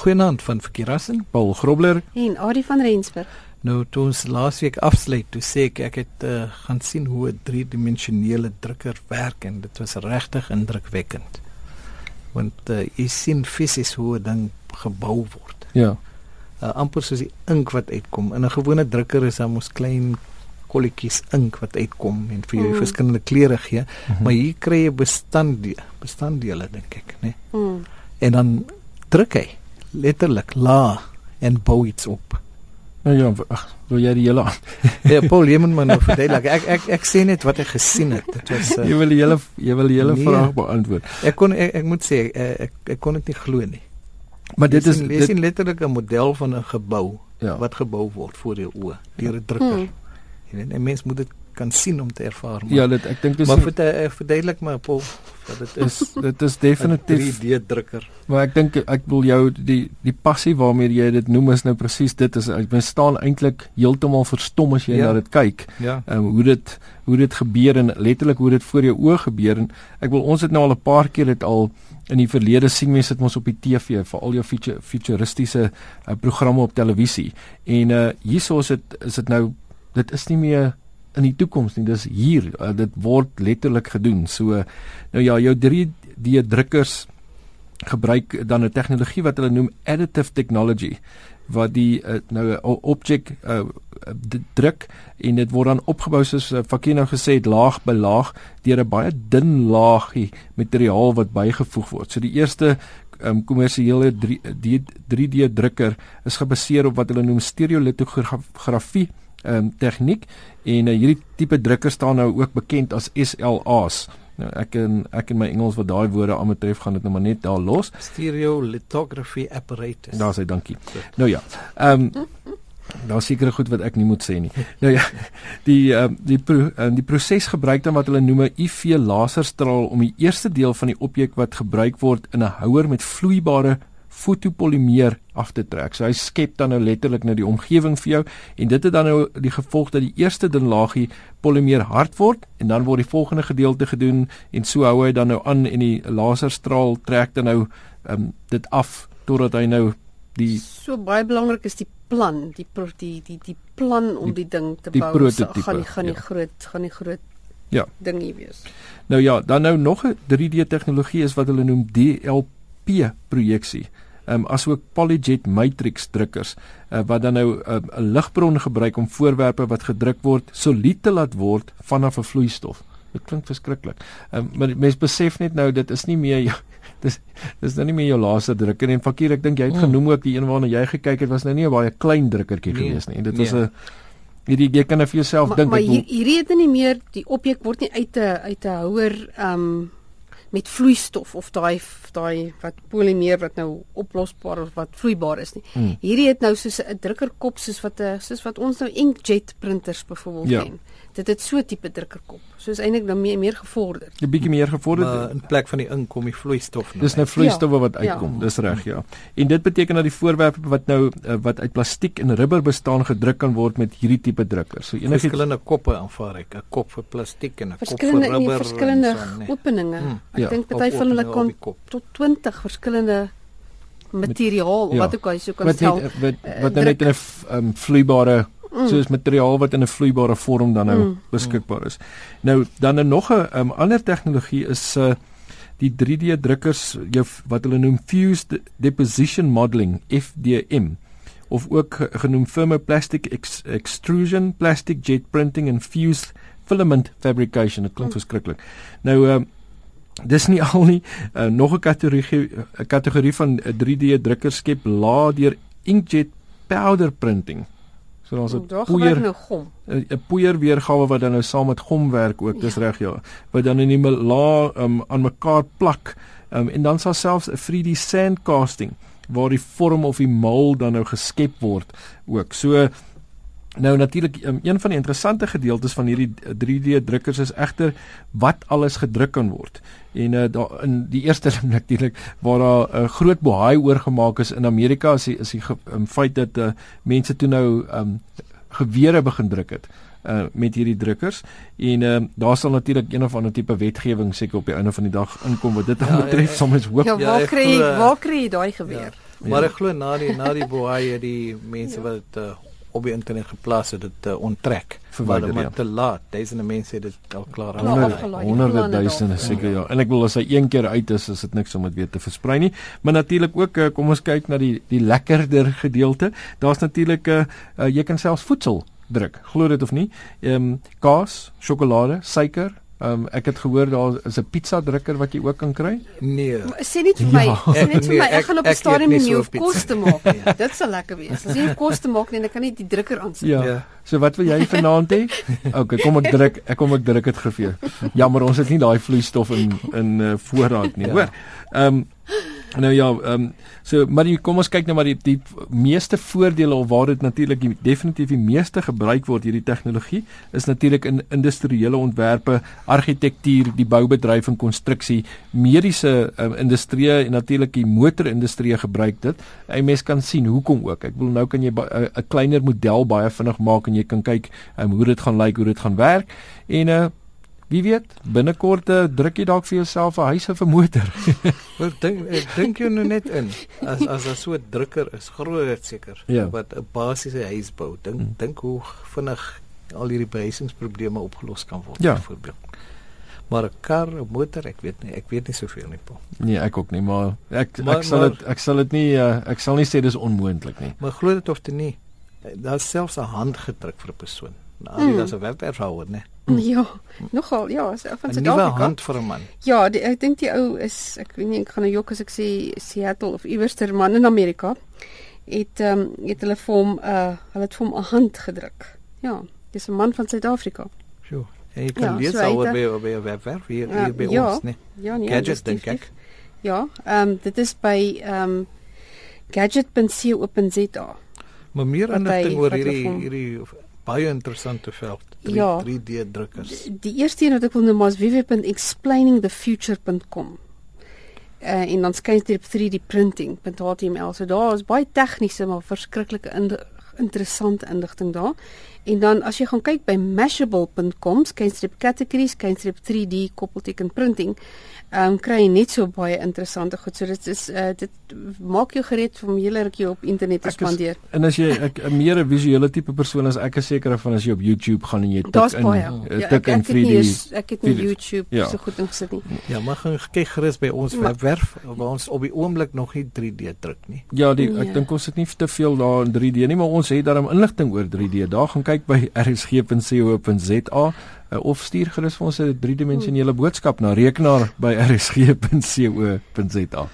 [0.00, 3.28] Goeienaand van Verkeerassen, Paul Grobler en Adie van Rensburg.
[3.60, 7.40] Nou toe ons laasweek afsluit, toe sê ek ek het uh, gaan sien hoe 'n
[7.44, 11.40] driedimensionele drukker werk en dit was regtig indrukwekkend.
[12.32, 15.68] Want uh, jy sien fisies hoe 'n ding gebou word.
[15.72, 15.96] Ja.
[16.62, 18.32] Uh, amper soos die ink wat uitkom.
[18.32, 20.16] In 'n gewone drukker is daar mos klein
[20.66, 22.80] kolletjies ink wat uitkom en vir jou mm.
[22.80, 24.22] verskillende kleure gee, mm -hmm.
[24.22, 27.34] maar hier kry jy bestanddele, bestanddele dink ek, né?
[27.52, 27.62] Nee?
[27.62, 27.84] Mm.
[28.18, 28.64] En dan
[29.08, 29.59] druk hy
[29.90, 31.00] letterlik la
[31.38, 32.40] en bou iets op.
[33.02, 34.44] Nou ja, ag, wil jy die hele
[35.08, 36.48] Ja, Paul, jy moet my nou verduidelik.
[36.52, 38.26] Ek ek ek sê net wat ek gesien het.
[38.34, 41.08] Dit was uh, Jy wil die hele jy wil die hele nee, vraag beantwoord.
[41.24, 43.82] Ek kon ek, ek moet sê ek, ek ek kon dit nie glo nie.
[44.60, 47.56] Maar dit is dit is letterlik 'n model van 'n gebou ja.
[47.56, 49.80] wat gebou word voor jou oë deur 'n drukker.
[49.80, 49.90] Hmm.
[50.50, 52.64] Jy weet, 'n mens moet dit kan sien om te ervaar.
[52.64, 55.02] Maar, ja, dit ek dink dis Maar vir te verduidelik my Paul
[55.48, 55.98] wat dit is.
[56.14, 58.06] dit is definitief 3D drukker.
[58.30, 61.74] Maar ek dink ek wil jou die die passie waarmee jy dit noem is nou
[61.78, 65.10] presies dit is ek ben staan eintlik heeltemal verstom as jy ja.
[65.10, 65.66] na dit kyk.
[65.78, 66.00] Ja.
[66.06, 66.78] Ehm um, hoe dit
[67.10, 70.42] hoe dit gebeur en letterlik hoe dit voor jou oë gebeur en ek wil ons
[70.46, 71.70] het nou al 'n paar keer dit al
[72.10, 75.70] in die verlede sien mense dit mos op die TV vir al jou future, futuristiese
[75.70, 77.32] uh, programme op televisie.
[77.64, 79.52] En uh hierso is dit is dit nou
[79.94, 80.72] dit is nie meer
[81.16, 81.84] in die toekoms nie.
[81.84, 82.50] Dis hier.
[82.58, 84.26] Uh, dit word letterlik gedoen.
[84.26, 84.62] So
[85.12, 87.06] nou ja, jou 3D drukkers
[87.88, 90.98] gebruik dan 'n tegnologie wat hulle noem additive technology
[91.50, 93.64] wat die uh, nou 'n objek uh,
[94.54, 98.34] druk en dit word dan opgebou soos uh, Fakkie nou gesê het laag by laag
[98.62, 102.12] deur 'n baie dun laagie materiaal wat bygevoeg word.
[102.12, 102.78] So die eerste
[103.22, 104.12] um, kommersiële
[105.08, 109.08] 3D drukker is gebaseer op wat hulle noem stereolitografie
[109.42, 110.26] ehm um, tegniek
[110.64, 114.08] en uh, hierdie tipe drukker staan nou ook bekend as SLA's.
[114.40, 117.12] Nou ek en ek in my Engels wat daai woorde aan betref gaan dit nou
[117.12, 117.92] maar net daar los.
[117.98, 120.18] Stereo lithography apparatus.
[120.18, 120.76] Daar sê dankie.
[121.16, 121.42] Nou ja.
[121.76, 122.28] Ehm um,
[123.06, 124.50] Daar seker goed wat ek nie moet sê nie.
[124.82, 125.04] Nou ja,
[125.68, 129.86] die uh, die pro, uh, die proses gebruik dan wat hulle noem 'n UV laserstraal
[129.86, 133.78] om die eerste deel van die objek wat gebruik word in 'n houer met vloeibare
[134.10, 135.94] fotopolimeer af te trek.
[135.94, 138.22] So hy skep dan nou letterlik nou die omgewing vir jou
[138.56, 141.06] en dit het dan nou die gevolg dat die eerste dun laagie
[141.40, 145.30] polimeer hard word en dan word die volgende gedeelte gedoen en so hou hy dan
[145.32, 147.58] nou aan en die laserstraal trek dan nou
[148.10, 149.84] um, dit af totdat hy nou
[150.38, 152.66] die So baie belangrik is die plan, die
[152.98, 155.30] die die die plan om die, die ding te die bou.
[155.30, 156.26] So, gaan die gaan die ja.
[156.28, 157.26] groot gaan die groot
[157.70, 157.84] Ja.
[158.02, 158.64] ding hier wees.
[159.06, 162.59] Nou ja, dan nou nog 'n 3D tegnologie is wat hulle noem DLP
[163.28, 163.86] projeksie
[164.30, 169.08] um, asook polyjet matrix drukkers uh, wat dan nou ehm, 'n uh, ligbron gebruik om
[169.08, 172.82] voorwerpe wat gedruk word solied te laat word vanaf 'n vloeistof.
[173.12, 173.96] Dit klink verskriklik.
[174.32, 176.56] Um, maar mense besef net nou dit is nie meer jou
[177.04, 177.20] dis
[177.60, 179.80] dis nou nie meer jou laaste drukker en fakir ek dink jy het mm.
[179.80, 182.72] genoem ook die een waarna jy gekyk het was nou nie 'n baie klein drukkertjie
[182.72, 183.22] nee, gewees nie.
[183.22, 183.70] Dit was 'n nee.
[184.46, 187.64] hierdie jy kan nou vir jouself dink maar hier, hierdie het nie meer die objek
[187.64, 189.90] word nie uit 'n uit 'n houer um
[190.50, 191.80] met vloeistof of daai
[192.12, 195.62] daai wat polimeer wat nou oplosbaar of wat vloeibaar is nie.
[195.72, 195.96] Hmm.
[196.02, 200.04] Hierdie het nou soos 'n drukkerkop soos wat 'n soos wat ons nou inkjet printers
[200.04, 200.62] byvoorbeeld ja.
[200.62, 200.80] ken.
[201.16, 202.40] Dit het so tipe drukkerkop.
[202.60, 204.20] Soos eintlik dan meer meer gevorderd.
[204.22, 207.02] 'n Bietjie meer gevorderd maar in plek van die ink kom die vloeistof nou.
[207.04, 207.80] Dis nou vloeistowwe ja.
[207.80, 208.32] wat uitkom.
[208.34, 208.40] Ja.
[208.44, 209.02] Dis reg, ja.
[209.34, 213.04] En dit beteken dat die voorwerpe wat nou uh, wat uit plastiek en rubber bestaan
[213.04, 214.88] gedruk kan word met hierdie tipe drukkers.
[214.88, 218.38] So enige verskillende koppe aanvaar ek, 'n kop vir plastiek en 'n kop vir rubber.
[218.38, 219.50] Nee, verskillende so, nee.
[219.50, 219.98] openinge.
[219.98, 220.20] Hmm.
[220.32, 220.48] Ek ja.
[220.48, 221.54] dink party van hulle kan
[221.88, 223.30] tot 20 verskillende
[224.10, 224.98] materiaal met, ja.
[224.98, 226.00] wat ook al jy so kan stel.
[226.00, 227.14] Wat wat, wat nou net 'n
[227.50, 228.46] um, vloeibare
[228.80, 228.88] mm.
[228.88, 231.18] soos materiaal wat in 'n vloeibare vorm dan nou mm.
[231.30, 231.98] beskikbaar is.
[232.40, 235.14] Nou dan 'n nog 'n um, ander tegnologie is uh
[235.80, 236.98] die 3D drukkers
[237.48, 240.90] wat hulle noem fused deposition modeling FDM
[241.48, 246.32] of ook genoem thermoplastic ex extrusion, plastic jet printing en fused
[246.64, 247.88] filament fabrication.
[247.88, 248.18] Dit klink mm.
[248.18, 248.62] verskriklik.
[249.02, 249.40] Nou uh
[250.26, 251.02] dis nie al nie
[251.34, 256.28] uh, nog 'n kategorie 'n kategorie van 'n 3D drukker skep laer deur inkjet
[256.66, 257.66] powder printing.
[258.30, 259.34] So daar's 'n poeier
[259.86, 262.80] 'n poeier weergawe wat dan nou saam met gom werk ook, dis ja.
[262.80, 263.20] reg ja.
[263.50, 266.16] Wat dan in die la um, aan mekaar plak.
[266.50, 268.94] Um, en dan sal selfs 'n 3D sand casting
[269.28, 271.92] waar die vorm of die mal dan nou geskep word
[272.26, 272.52] ook.
[272.52, 272.88] So
[273.78, 276.32] Nou natuurlik um, een van die interessante gedeeltes van hierdie
[276.64, 277.94] 3D drukkers is egter
[278.30, 279.80] wat alles gedruk kan word.
[280.12, 284.50] En uh, daar in die eerste natuurlik waar daar 'n uh, groot bohaai oorgemaak is
[284.50, 285.62] in Amerika is die, is die
[285.92, 286.70] um, feit dat uh,
[287.02, 288.20] mense toe nou um,
[288.68, 289.88] gewere begin druk het
[290.22, 291.40] uh met hierdie drukkers
[291.76, 295.02] en uh daar sal natuurlik een of ander tipe wetgewing seker op die einde van
[295.02, 296.56] die dag inkom wat dit ja, betref ja, ja.
[296.56, 299.48] soms hoop ja waar kry jy waar kry jy daai geweer ja.
[299.48, 302.02] Maar ek glo na die na die boei die mense ja.
[302.02, 302.52] wat uh,
[302.90, 306.20] op die internet geplaas het dit uh, onttrek verwyder maar te laat.
[306.30, 308.44] Duisende mense het dit al klaar afgelaai.
[308.46, 309.86] Honderde duisende seker ja.
[309.90, 312.10] En ek wil as hy een keer uit is, is dit niks om dit weer
[312.10, 312.72] te versprei nie.
[313.00, 316.32] Maar natuurlik ook uh, kom ons kyk na die die lekkerder gedeelte.
[316.58, 317.44] Daar's natuurlik 'n uh,
[317.78, 319.40] uh, jy kan selfs voedsel druk.
[319.52, 320.10] Glo dit of nie.
[320.40, 325.32] Ehm um, kaas, sjokolade, suiker, um, ek het gehoor daar is 'n pizza drukker wat
[325.32, 326.00] jy ook kan kry.
[326.20, 326.58] Nee.
[326.80, 327.56] Sê net vir my, ja.
[327.66, 330.24] sê net vir my, ek, ek gaan op 'n stadium nie hoef kos te maak
[330.24, 330.40] nie.
[330.44, 330.52] ja.
[330.52, 331.46] Dit sal lekker wees.
[331.46, 333.48] As jy kos te maak nie, dan kan jy die drukker aansit.
[333.48, 333.64] Ja.
[333.64, 333.82] ja.
[334.04, 335.22] So wat wil jy vanaand hê?
[335.80, 337.74] OK, kom ek druk, ek kom ek druk dit vir jou.
[338.14, 341.06] Jammer, ons het nie daai vloeistof in in uh, voorraad nie.
[341.06, 341.12] Ja.
[341.12, 341.28] Hoor.
[341.72, 342.06] Ehm um,
[342.78, 343.52] Nou ja, ehm um,
[343.82, 345.40] so maar die, kom ons kyk nou maar die die
[345.74, 350.20] meeste voordele of waar dit natuurlik definitief die meeste gebruik word hierdie tegnologie
[350.54, 357.72] is natuurlik in industriële ontwerpe, argitektuur, die boubedryf en konstruksie, mediese um, industrie en natuurlik
[357.74, 359.42] die motorindustrie gebruik dit.
[359.68, 361.04] 'n Mens kan sien hoekom ook.
[361.04, 364.50] Ek bedoel nou kan jy 'n kleiner model baie vinnig maak en jy kan kyk
[364.78, 366.30] um, hoe dit gaan lyk, hoe dit gaan werk
[366.68, 367.10] en 'n uh, eh,
[367.70, 371.06] Wie weet, binnekort uh, druk jy dalk vir jouself 'n huis of 'n motor.
[371.86, 373.46] Ek dink ek dink jy nou net in
[373.86, 376.48] as as daar so 'n drukker is, groot seker ja.
[376.50, 377.94] wat 'n basiese huis bou.
[378.02, 378.34] Dink hmm.
[378.36, 378.80] dink hoe
[379.14, 379.60] vinnig
[379.94, 382.14] al hierdie behuisingsprobleme opgelos kan word ja.
[382.14, 382.58] byvoorbeeld.
[383.48, 386.18] Maar 'n kar, 'n motor, ek weet nie, ek weet nie soveel nie, Paul.
[386.38, 389.46] Nee, ek ook nie, maar ek maar, ek sal dit ek sal dit nie uh,
[389.46, 390.94] ek sal nie sê dis onmoontlik nie.
[390.98, 391.98] Maar glo dit of dit nie.
[392.54, 394.54] Daar's selfs 'n handgedruk vir 'n persoon.
[394.80, 395.16] Nou, mm.
[395.16, 396.22] dis 'n webwerfhouer, né?
[396.44, 396.58] Mm.
[396.58, 396.86] Ja,
[397.30, 398.76] nogal, ja, so van Suid-Afrika.
[398.76, 399.40] 'n hand vir 'n man.
[399.58, 402.20] Ja, die, ek dink die ou is ek weet nie ek gaan nou jok as
[402.20, 404.74] ek sê Seattle of iewerster man in Amerika
[405.44, 408.38] het ehm um, het hulle vir hom 'n uh, hulle het vir hom 'n hand
[408.38, 408.98] gedruk.
[409.20, 410.86] Ja, dis 'n man van Suid-Afrika.
[411.22, 411.44] Sjoe.
[411.74, 414.52] En jy kan ja, lees so oor by by webwerf hier uh, hier by ja,
[414.52, 414.74] ons, né?
[414.94, 416.10] Ja, nee, Gadgets dink ek.
[416.60, 418.66] Ja, ehm um, dit is by ehm um,
[419.50, 421.16] gadget.co.za.
[421.72, 423.60] Maar meer inligting oor hierdie hierdie
[424.04, 425.22] baie interessante veld.
[425.42, 425.82] 3, ja.
[425.84, 426.82] 3D drukkers.
[426.82, 430.48] Die, die eerste een wat ek wil noem is www.explainingthefuture.com.
[431.60, 434.30] Uh, en dan skyn dit op 3D printing.html.
[434.32, 436.48] So daar is baie tegniese maar verskriklike
[437.20, 438.54] interessante inligting daar.
[439.04, 443.04] En dan as jy gaan kyk by mashable.com, skyn dit op categories, skyn dit op
[443.10, 444.56] 3D koppelteken printing
[445.10, 447.16] ehm um, kry net so baie interessante goed.
[447.18, 451.16] So dit is uh, dit maak jou gereed om hele rukkie op internet te spandeer.
[451.18, 454.34] Is, en as jy 'n meer 'n visuele tipe persoon is, ek is seker van
[454.38, 456.06] as jy op YouTube gaan en jy tik in baie.
[456.30, 457.16] Uh, tik ja, in 3D.
[457.18, 458.68] Is, ek het nie YouTube ja.
[458.68, 459.42] so goed ingesit nie.
[459.66, 463.26] Ja, maar gaan kyk gerus by ons webwerf waar ons op die oomblik nog nie
[463.26, 464.22] 3D druk nie.
[464.30, 464.92] Ja, die, ek ja.
[464.92, 467.92] dink ons het nie te veel daar in 3D nie, maar ons het daarom inligting
[467.92, 468.48] oor 3D.
[468.48, 471.12] Daar gaan kyk by rsg.co.za
[471.50, 476.38] uh, of stuur gerus vir ons 'n driedimensionele boodskap na rekenaar by rsg.co.za.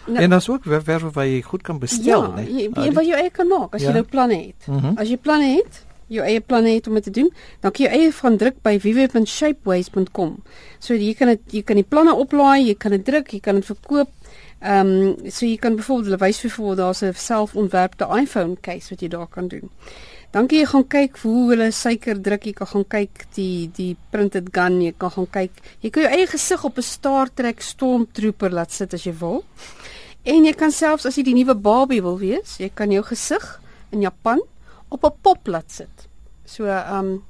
[0.07, 2.45] Nou, en daar's ook webwerwe waar jy goed kan bestel, ja, né?
[2.49, 3.89] Ja, wat jy eie kan maak as ja.
[3.89, 4.67] jy nou planne het.
[4.67, 4.99] Mm -hmm.
[4.99, 7.31] As jy planne het, jou eie planne het om dit te doen,
[7.61, 10.35] dan kan jy eie van druk by www.shapeways.com.
[10.79, 13.61] So jy kan dit jy kan die planne oplaai, jy kan dit druk, jy kan
[13.61, 14.13] dit verkoop.
[14.61, 19.01] Ehm um, so jy kan byvoorbeeld wys vir voor daar's 'n selfontwerpte iPhone case wat
[19.01, 19.71] jy daar kan doen.
[20.31, 23.97] Dan kan jy gaan kyk hoe hulle suiker druk, jy kan gaan kyk die die
[24.11, 25.53] printed gun, jy kan gaan kyk.
[25.81, 29.45] Jy kan jou eie gesig op 'n Star Trek Stormtrooper laat sit as jy wil.
[30.25, 33.61] En jy kan selfs as jy die nuwe Barbie wil wees, jy kan jou gesig
[33.93, 34.41] in Japan
[34.97, 36.09] op 'n pop laat sit.
[36.45, 37.25] So ehm um,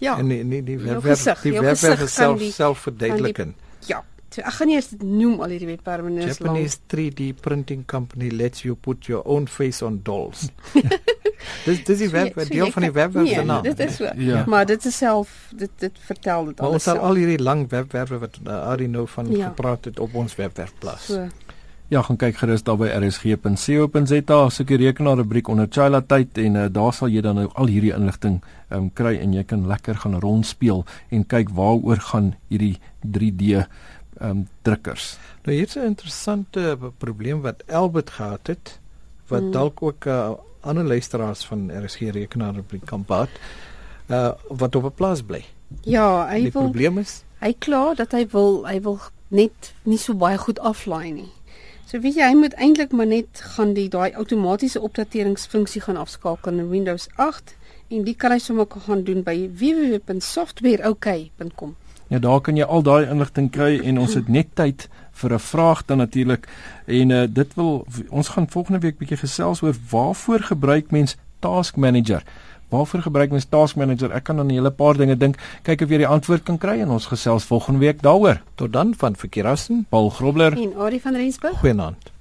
[0.00, 0.18] ja.
[0.18, 3.54] En nee nee die webwerf die webwerf self selfverduideliking.
[3.86, 4.04] Ja.
[4.30, 6.26] So ek gaan nie eers noem al hierdie webwerwe nie.
[6.30, 10.46] Japanese 3D printing company lets you put your own face on dolls.
[11.66, 13.64] dis dis die web so, deel van die webwerf se naam.
[13.66, 14.12] Dit is so.
[14.16, 14.44] Ja.
[14.46, 16.78] Maar dit is self dit dit vertel dit alles.
[16.78, 19.50] Ons sal al hierdie lang webwerwe wat uh, Ari nou van ja.
[19.50, 21.10] gepraat het op ons webwerf plaas.
[21.10, 21.26] So.
[21.90, 26.54] Ja, gaan kyk gerus daar by rsg.co.za, soek die rekenaar rubriek onder Chila tyd en
[26.54, 28.36] uh, daar sal jy dan nou al hierdie inligting
[28.70, 33.64] um, kry en jy kan lekker gaan rondspeel en kyk waaroor gaan hierdie 3D um,
[34.20, 35.16] ehm, drukkers.
[35.42, 38.78] Nou hier's 'n interessante probleem wat Albert gehad het
[39.26, 39.50] wat hmm.
[39.50, 43.28] dalk ook uh, ander luisteraars van RSG rekenaar op die kampad
[44.06, 45.42] uh wat op 'n plaas bly.
[45.82, 49.74] Ja, hy die wil Die probleem is hy kla dat hy wil hy wil net
[49.82, 51.30] nie so baie goed aflaai nie.
[51.90, 56.70] So weet jy, moet eintlik maar net gaan die daai outomatiese opdateringsfunksie gaan afskakel in
[56.70, 57.56] Windows 8
[57.90, 61.74] en dit kan hy sommer gaan doen by www.softwareok.com.
[62.14, 64.86] Ja, daar kan jy al daai inligting kry en ons het net tyd
[65.18, 66.46] vir 'n vraag dan natuurlik
[66.86, 71.76] en uh, dit wil ons gaan volgende week bietjie gesels oor waarvoor gebruik mens Task
[71.76, 72.22] Manager.
[72.70, 74.12] Waarvoor gebruik mens Task Manager?
[74.14, 75.36] Ek kan aan 'n hele paar dinge dink.
[75.62, 78.40] Kyk of jy die antwoord kan kry en ons gesels volgende week daaroor.
[78.54, 81.58] Tot dan van Verkeerausen, Paul Grobler en Ari van Rensburg.
[81.58, 82.19] Goeienaand.